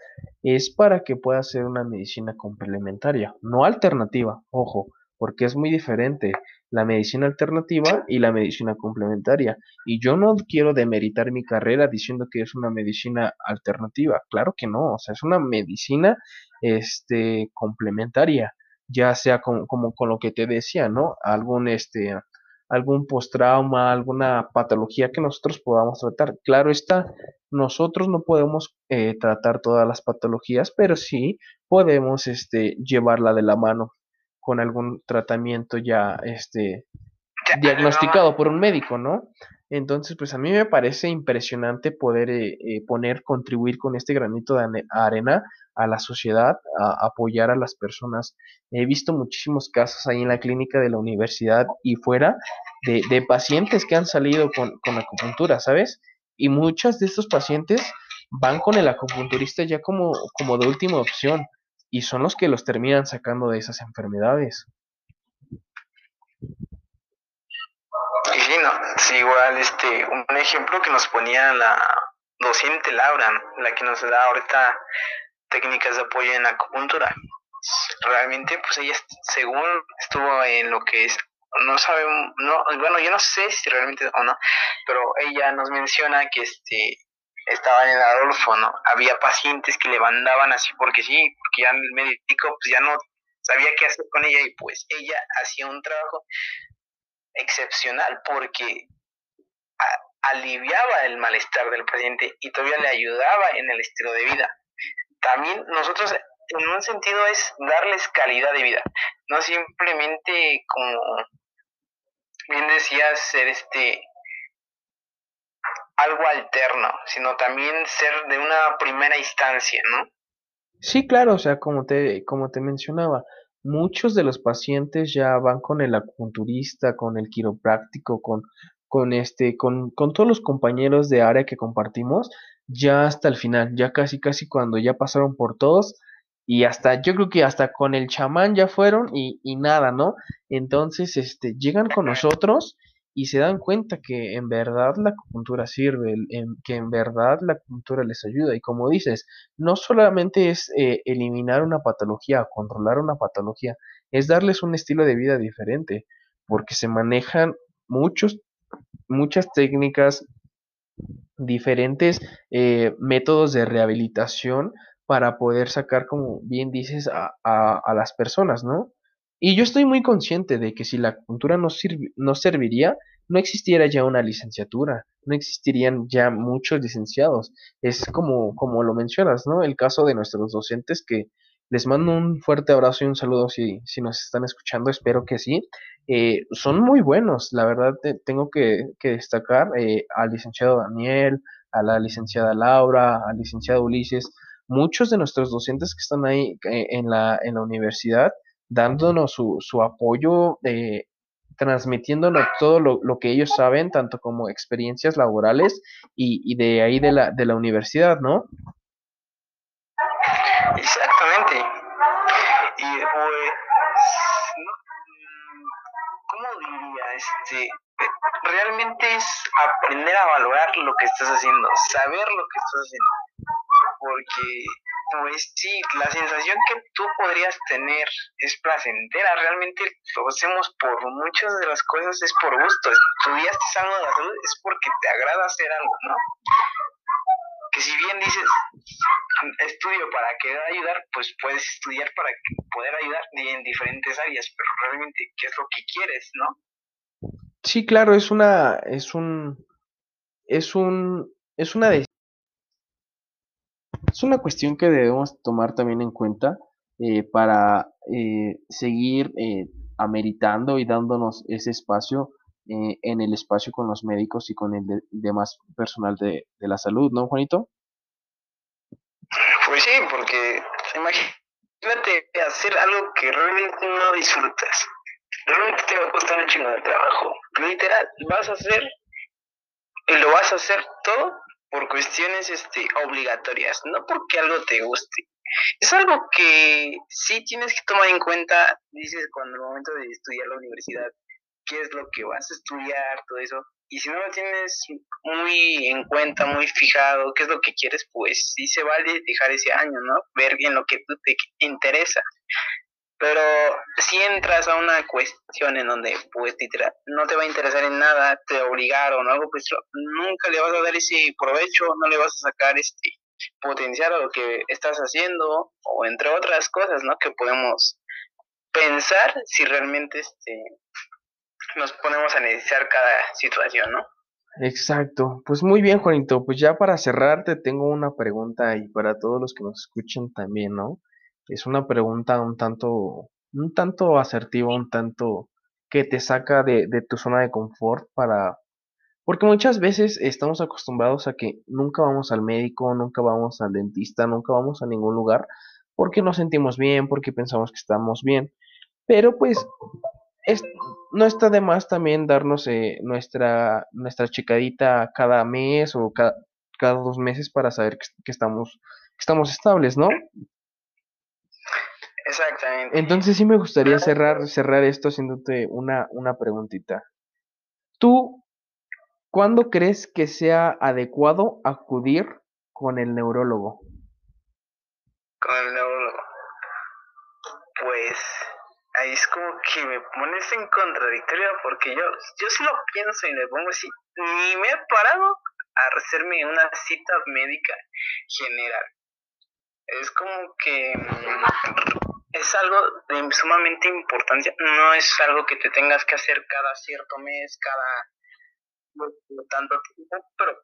[0.41, 4.87] es para que pueda ser una medicina complementaria, no alternativa, ojo,
[5.19, 6.31] porque es muy diferente
[6.71, 9.57] la medicina alternativa y la medicina complementaria.
[9.85, 14.67] Y yo no quiero demeritar mi carrera diciendo que es una medicina alternativa, claro que
[14.67, 16.17] no, o sea, es una medicina
[16.61, 18.53] este, complementaria,
[18.87, 21.15] ya sea como, como con lo que te decía, ¿no?
[21.23, 22.15] Algún este
[22.69, 26.35] algún postrauma, alguna patología que nosotros podamos tratar.
[26.43, 27.13] Claro está,
[27.51, 33.55] nosotros no podemos eh, tratar todas las patologías, pero sí podemos este, llevarla de la
[33.55, 33.91] mano
[34.45, 36.85] con algún tratamiento ya este,
[37.59, 39.29] diagnosticado por un médico, ¿no?
[39.71, 44.55] Entonces, pues a mí me parece impresionante poder eh, eh, poner, contribuir con este granito
[44.55, 48.37] de arena a la sociedad, a apoyar a las personas.
[48.69, 52.35] He visto muchísimos casos ahí en la clínica de la universidad y fuera
[52.85, 55.99] de, de pacientes que han salido con, con, acupuntura, ¿sabes?
[56.37, 57.81] Y muchas de estos pacientes
[58.29, 61.43] van con el acupunturista ya como, como de última opción
[61.89, 64.65] y son los que los terminan sacando de esas enfermedades.
[68.33, 71.79] Y sí, no, sí, igual este, un ejemplo que nos ponía la
[72.39, 74.77] docente Laura, la que nos da ahorita
[75.49, 77.13] técnicas de apoyo en acupuntura.
[78.01, 78.95] Realmente, pues ella,
[79.33, 79.63] según
[79.99, 81.17] estuvo en lo que es,
[81.65, 84.37] no sabemos, no, bueno, yo no sé si realmente o no,
[84.85, 86.97] pero ella nos menciona que este
[87.45, 88.73] estaba en Adolfo, ¿no?
[88.85, 92.97] Había pacientes que le mandaban así porque sí, porque ya el médico pues ya no
[93.41, 96.23] sabía qué hacer con ella y pues ella hacía un trabajo
[97.33, 98.87] excepcional porque
[100.21, 104.49] aliviaba el malestar del paciente y todavía le ayudaba en el estilo de vida
[105.33, 106.13] también nosotros
[106.47, 108.83] en un sentido es darles calidad de vida,
[109.27, 110.99] no simplemente como
[112.49, 114.03] bien decías ser este
[115.97, 120.07] algo alterno, sino también ser de una primera instancia, ¿no?
[120.81, 123.23] Sí, claro, o sea, como te, como te mencionaba,
[123.63, 128.43] muchos de los pacientes ya van con el acupunturista, con el quiropráctico, con,
[128.87, 132.29] con este, con, con todos los compañeros de área que compartimos,
[132.67, 135.99] ya hasta el final, ya casi casi cuando ya pasaron por todos
[136.45, 140.15] y hasta yo creo que hasta con el chamán ya fueron y, y nada, ¿no?
[140.49, 142.77] Entonces, este, llegan con nosotros
[143.15, 146.15] y se dan cuenta que en verdad la acupuntura sirve,
[146.65, 148.53] que en verdad la acupuntura les ayuda.
[148.55, 149.25] Y como dices,
[149.57, 153.75] no solamente es eh, eliminar una patología controlar una patología,
[154.11, 156.05] es darles un estilo de vida diferente,
[156.45, 157.53] porque se manejan
[157.87, 158.41] muchos,
[159.07, 160.25] muchas técnicas,
[161.37, 162.19] diferentes
[162.51, 164.73] eh, métodos de rehabilitación
[165.05, 168.91] para poder sacar, como bien dices, a, a, las personas, ¿no?
[169.39, 171.67] Y yo estoy muy consciente de que si la acupuntura no,
[172.15, 177.51] no serviría, no existiera ya una licenciatura, no existirían ya muchos licenciados.
[177.81, 179.63] Es como, como lo mencionas, ¿no?
[179.63, 181.25] El caso de nuestros docentes que
[181.69, 185.39] les mando un fuerte abrazo y un saludo si, si nos están escuchando, espero que
[185.39, 185.67] sí.
[186.07, 187.95] Eh, son muy buenos, la verdad
[188.25, 194.31] tengo que, destacar eh, al licenciado Daniel, a la licenciada Laura, al licenciado Ulises,
[194.67, 198.31] muchos de nuestros docentes que están ahí eh, en, la, en la universidad,
[198.69, 201.05] dándonos su, su apoyo, eh,
[201.57, 205.81] transmitiéndonos todo lo, lo, que ellos saben, tanto como experiencias laborales
[206.15, 208.45] y, y de ahí de la, de la universidad, ¿no?
[210.75, 211.55] Exactamente.
[212.77, 213.51] Y pues,
[216.27, 217.03] ¿cómo diría?
[217.15, 217.69] Este,
[218.43, 219.25] realmente es
[219.65, 223.11] aprender a valorar lo que estás haciendo, saber lo que estás haciendo.
[224.05, 224.47] Porque,
[225.11, 229.35] pues sí, la sensación que tú podrías tener es placentera.
[229.35, 229.83] Realmente
[230.15, 232.91] lo hacemos por muchas de las cosas, es por gusto.
[232.91, 236.15] Estudiaste algo de salud, es porque te agrada hacer algo, ¿no?
[237.71, 238.49] Que si bien dices,
[239.65, 242.29] estudio para querer ayudar, pues puedes estudiar para
[242.71, 247.31] poder ayudar en diferentes áreas, pero realmente, ¿qué es lo que quieres, no?
[247.63, 249.57] Sí, claro, es una, es un,
[250.45, 251.89] es un, es una
[254.15, 256.57] es una cuestión que debemos tomar también en cuenta
[256.99, 259.65] eh, para eh, seguir eh,
[259.97, 262.29] ameritando y dándonos ese espacio
[262.67, 267.11] en el espacio con los médicos y con el demás personal de, de la salud,
[267.11, 267.69] ¿no, Juanito?
[269.67, 270.63] Pues sí, porque
[270.95, 274.87] imagínate hacer algo que realmente no disfrutas.
[275.45, 277.35] Realmente te va a costar un chingo de trabajo.
[277.59, 278.81] Literal, vas a hacer
[280.07, 281.33] y lo vas a hacer todo
[281.75, 285.27] por cuestiones este, obligatorias, no porque algo te guste.
[285.79, 290.47] Es algo que sí tienes que tomar en cuenta, dices, cuando el momento de estudiar
[290.47, 291.07] la universidad,
[291.65, 293.61] qué es lo que vas a estudiar, todo eso.
[293.89, 294.85] Y si no lo tienes
[295.23, 299.51] muy en cuenta, muy fijado, qué es lo que quieres, pues sí se vale dejar
[299.51, 300.15] ese año, ¿no?
[300.33, 302.21] Ver bien lo que tú te interesa.
[303.25, 303.41] Pero
[303.97, 306.55] si entras a una cuestión en donde, pues,
[307.07, 310.71] no te va a interesar en nada, te obligaron o algo, pues nunca le vas
[310.71, 313.09] a dar ese provecho, no le vas a sacar este
[313.59, 317.17] potencial a lo que estás haciendo, o entre otras cosas, ¿no?
[317.19, 317.97] Que podemos
[318.71, 320.61] pensar si realmente este
[321.77, 324.05] nos ponemos a analizar cada situación, ¿no?
[324.61, 325.41] Exacto.
[325.47, 326.45] Pues muy bien, Juanito.
[326.45, 330.31] Pues ya para cerrar te tengo una pregunta y para todos los que nos escuchan
[330.31, 330.99] también, ¿no?
[331.47, 335.49] Es una pregunta un tanto, un tanto asertiva, un tanto
[335.89, 338.57] que te saca de, de tu zona de confort para...
[339.23, 344.27] Porque muchas veces estamos acostumbrados a que nunca vamos al médico, nunca vamos al dentista,
[344.27, 345.47] nunca vamos a ningún lugar
[345.95, 348.51] porque nos sentimos bien, porque pensamos que estamos bien.
[349.07, 349.65] Pero pues
[350.45, 350.63] es,
[351.11, 356.35] no está de más también darnos eh, nuestra, nuestra checadita cada mes o cada,
[356.77, 360.09] cada dos meses para saber que, estamos, que estamos estables, ¿no?
[362.25, 362.97] Exactamente.
[362.97, 367.03] Entonces sí me gustaría cerrar, cerrar esto haciéndote una, una preguntita.
[367.99, 368.43] ¿Tú
[369.29, 372.25] cuándo crees que sea adecuado acudir
[372.73, 373.79] con el neurólogo?
[375.39, 376.19] Con el neurólogo.
[377.79, 378.17] Pues
[378.95, 382.01] ahí es como que me pones en contradictorio porque yo,
[382.39, 386.69] yo sí lo pienso y me pongo así, ni me he parado a hacerme una
[386.73, 387.75] cita médica
[388.27, 388.85] general.
[389.87, 392.04] Es como que mm,
[392.35, 397.17] es algo de sumamente importancia, no es algo que te tengas que hacer cada cierto
[397.19, 398.09] mes, cada
[399.49, 400.57] tanto tiempo, pero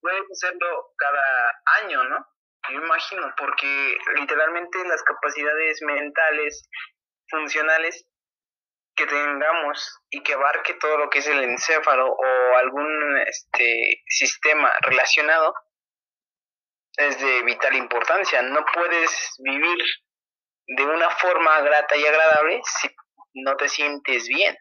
[0.00, 2.26] puedes hacerlo cada año, ¿no?
[2.70, 6.66] Yo imagino, porque literalmente las capacidades mentales
[7.28, 8.06] funcionales
[8.96, 14.72] que tengamos y que abarque todo lo que es el encéfalo o algún este sistema
[14.80, 15.54] relacionado
[16.96, 18.40] es de vital importancia.
[18.42, 19.78] No puedes vivir
[20.68, 22.88] de una forma grata y agradable si
[23.34, 24.56] no te sientes bien.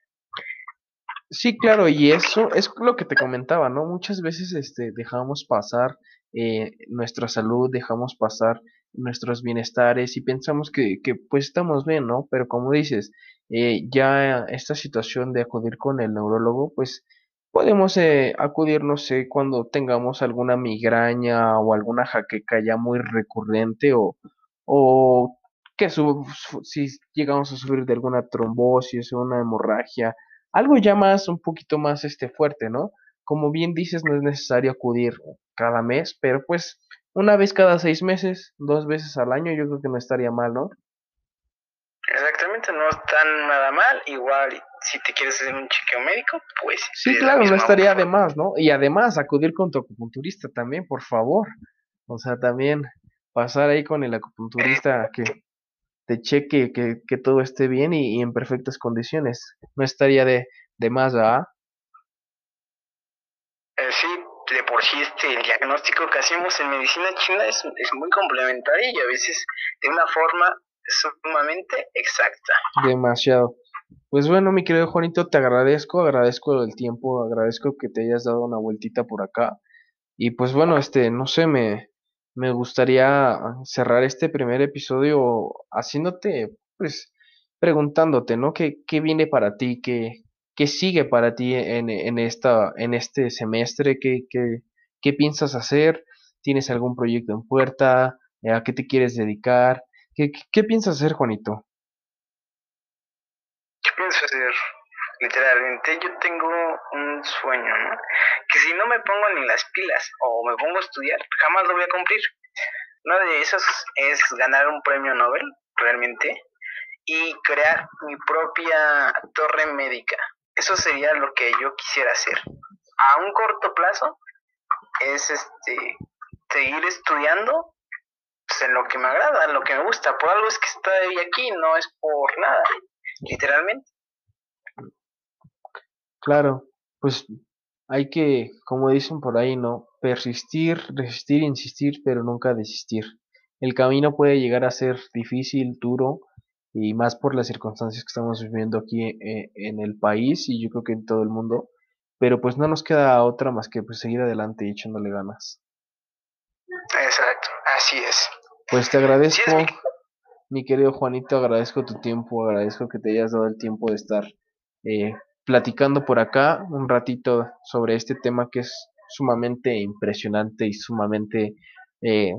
[1.30, 3.86] Sí, claro, y eso es lo que te comentaba, ¿no?
[3.86, 5.98] Muchas veces este, dejamos pasar
[6.34, 8.62] eh, nuestra salud, dejamos pasar
[8.94, 12.28] nuestros bienestares y pensamos que, que pues estamos bien, ¿no?
[12.32, 13.12] Pero como dices,
[13.50, 17.06] eh, ya esta situación de acudir con el neurólogo, pues
[17.52, 23.94] podemos eh, acudir, no sé, cuando tengamos alguna migraña o alguna jaqueca ya muy recurrente
[23.94, 24.16] o,
[24.66, 25.38] o
[25.78, 30.16] que si llegamos a sufrir de alguna trombosis o una hemorragia,
[30.52, 32.92] algo ya más, un poquito más este fuerte, ¿no?
[33.24, 35.14] Como bien dices, no es necesario acudir
[35.56, 36.80] cada mes, pero pues
[37.14, 40.54] una vez cada seis meses, dos veces al año, yo creo que no estaría mal,
[40.54, 40.70] ¿no?
[42.10, 43.18] Exactamente, no está
[43.48, 44.02] nada mal.
[44.06, 46.82] Igual, si te quieres hacer un chequeo médico, pues.
[46.94, 48.54] Sí, claro, no estaría de más, ¿no?
[48.56, 51.48] Y además, acudir con tu acupunturista también, por favor.
[52.06, 52.84] O sea, también
[53.34, 55.24] pasar ahí con el acupunturista que
[56.08, 59.58] te cheque que, que todo esté bien y, en perfectas condiciones.
[59.76, 60.48] No estaría de,
[60.78, 61.44] de más, ¿verdad?
[63.78, 64.08] Eh, sí,
[64.56, 68.90] de por sí este, el diagnóstico que hacemos en medicina china es, es muy complementario
[68.92, 69.46] y a veces
[69.82, 70.56] de una forma
[70.88, 72.54] sumamente exacta.
[72.88, 73.56] Demasiado.
[74.10, 78.46] Pues bueno, mi querido Juanito, te agradezco, agradezco el tiempo, agradezco que te hayas dado
[78.46, 79.58] una vueltita por acá.
[80.18, 81.90] Y pues bueno, este, no sé, me,
[82.38, 87.12] me gustaría cerrar este primer episodio haciéndote, pues,
[87.60, 88.54] preguntándote, ¿no?
[88.54, 89.82] ¿Qué, qué viene para ti?
[89.82, 90.22] ¿Qué,
[90.56, 93.98] qué sigue para ti en, en, esta, en este semestre?
[94.00, 94.60] ¿Qué, qué,
[95.02, 96.06] qué piensas hacer?
[96.44, 98.20] ¿Tienes algún proyecto en puerta?
[98.54, 99.84] ¿A qué te quieres dedicar?
[100.14, 101.66] ¿Qué, qué piensas hacer, Juanito?
[103.82, 104.54] ¿Qué pienso hacer?
[105.20, 106.48] Literalmente yo tengo
[106.94, 107.98] un sueño, ¿no?
[108.58, 111.74] Que si no me pongo ni las pilas o me pongo a estudiar, jamás lo
[111.74, 112.20] voy a cumplir.
[113.04, 115.44] Uno de esos es ganar un premio Nobel,
[115.76, 116.42] realmente,
[117.06, 120.18] y crear mi propia torre médica.
[120.56, 122.40] Eso sería lo que yo quisiera hacer.
[122.98, 124.18] A un corto plazo
[125.02, 125.98] es este
[126.50, 127.76] seguir estudiando
[128.48, 130.18] pues, en lo que me agrada, en lo que me gusta.
[130.18, 132.64] Por algo es que estoy aquí, no es por nada,
[133.22, 133.92] literalmente.
[136.22, 136.64] Claro,
[137.00, 137.28] pues
[137.88, 139.88] hay que, como dicen por ahí, ¿no?
[140.02, 143.06] Persistir, resistir, insistir, pero nunca desistir.
[143.60, 146.22] El camino puede llegar a ser difícil, duro,
[146.74, 150.70] y más por las circunstancias que estamos viviendo aquí eh, en el país y yo
[150.70, 151.70] creo que en todo el mundo,
[152.20, 155.62] pero pues no nos queda otra más que pues seguir adelante y echándole ganas.
[156.68, 158.30] Exacto, así es.
[158.70, 159.52] Pues te agradezco,
[160.50, 164.26] mi querido Juanito, agradezco tu tiempo, agradezco que te hayas dado el tiempo de estar
[164.84, 165.14] eh,
[165.48, 171.56] platicando por acá un ratito sobre este tema que es sumamente impresionante y sumamente
[172.02, 172.34] eh,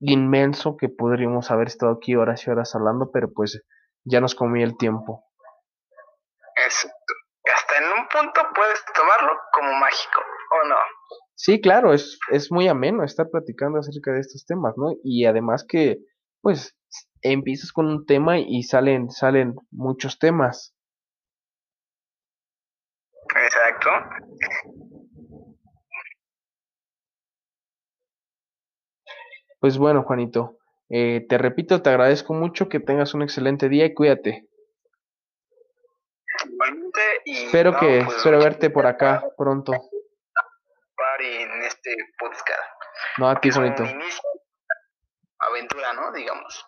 [0.00, 3.62] inmenso que podríamos haber estado aquí horas y horas hablando, pero pues
[4.04, 5.22] ya nos comía el tiempo.
[6.56, 10.20] hasta en un punto puedes tomarlo como mágico,
[10.62, 10.76] ¿o no?
[11.34, 14.94] Sí, claro, es, es muy ameno estar platicando acerca de estos temas, ¿no?
[15.04, 15.98] Y además que,
[16.40, 16.74] pues,
[17.20, 20.73] empiezas con un tema y salen, salen muchos temas.
[29.60, 30.58] Pues bueno, Juanito,
[30.90, 34.48] eh, te repito, te agradezco mucho, que tengas un excelente día y cuídate.
[36.44, 39.72] Igualmente, y espero que, pues, espero verte por acá pronto.
[41.20, 42.60] En este podcast.
[43.18, 43.84] No, a ti, Juanito.
[45.38, 46.12] Aventura, ¿no?
[46.12, 46.66] Digamos.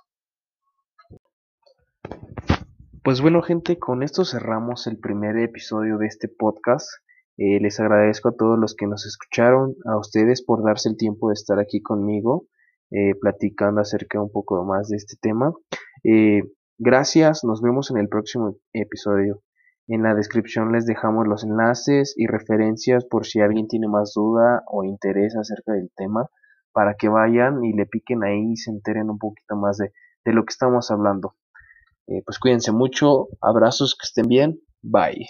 [3.02, 6.88] Pues bueno gente, con esto cerramos el primer episodio de este podcast.
[7.38, 11.28] Eh, les agradezco a todos los que nos escucharon, a ustedes por darse el tiempo
[11.28, 12.46] de estar aquí conmigo,
[12.90, 15.52] eh, platicando acerca un poco más de este tema.
[16.02, 16.42] Eh,
[16.78, 19.42] gracias, nos vemos en el próximo episodio.
[19.86, 24.64] En la descripción les dejamos los enlaces y referencias por si alguien tiene más duda
[24.66, 26.28] o interés acerca del tema,
[26.72, 29.92] para que vayan y le piquen ahí y se enteren un poquito más de,
[30.24, 31.34] de lo que estamos hablando.
[32.24, 35.26] Pues cuídense mucho, abrazos, que estén bien, bye.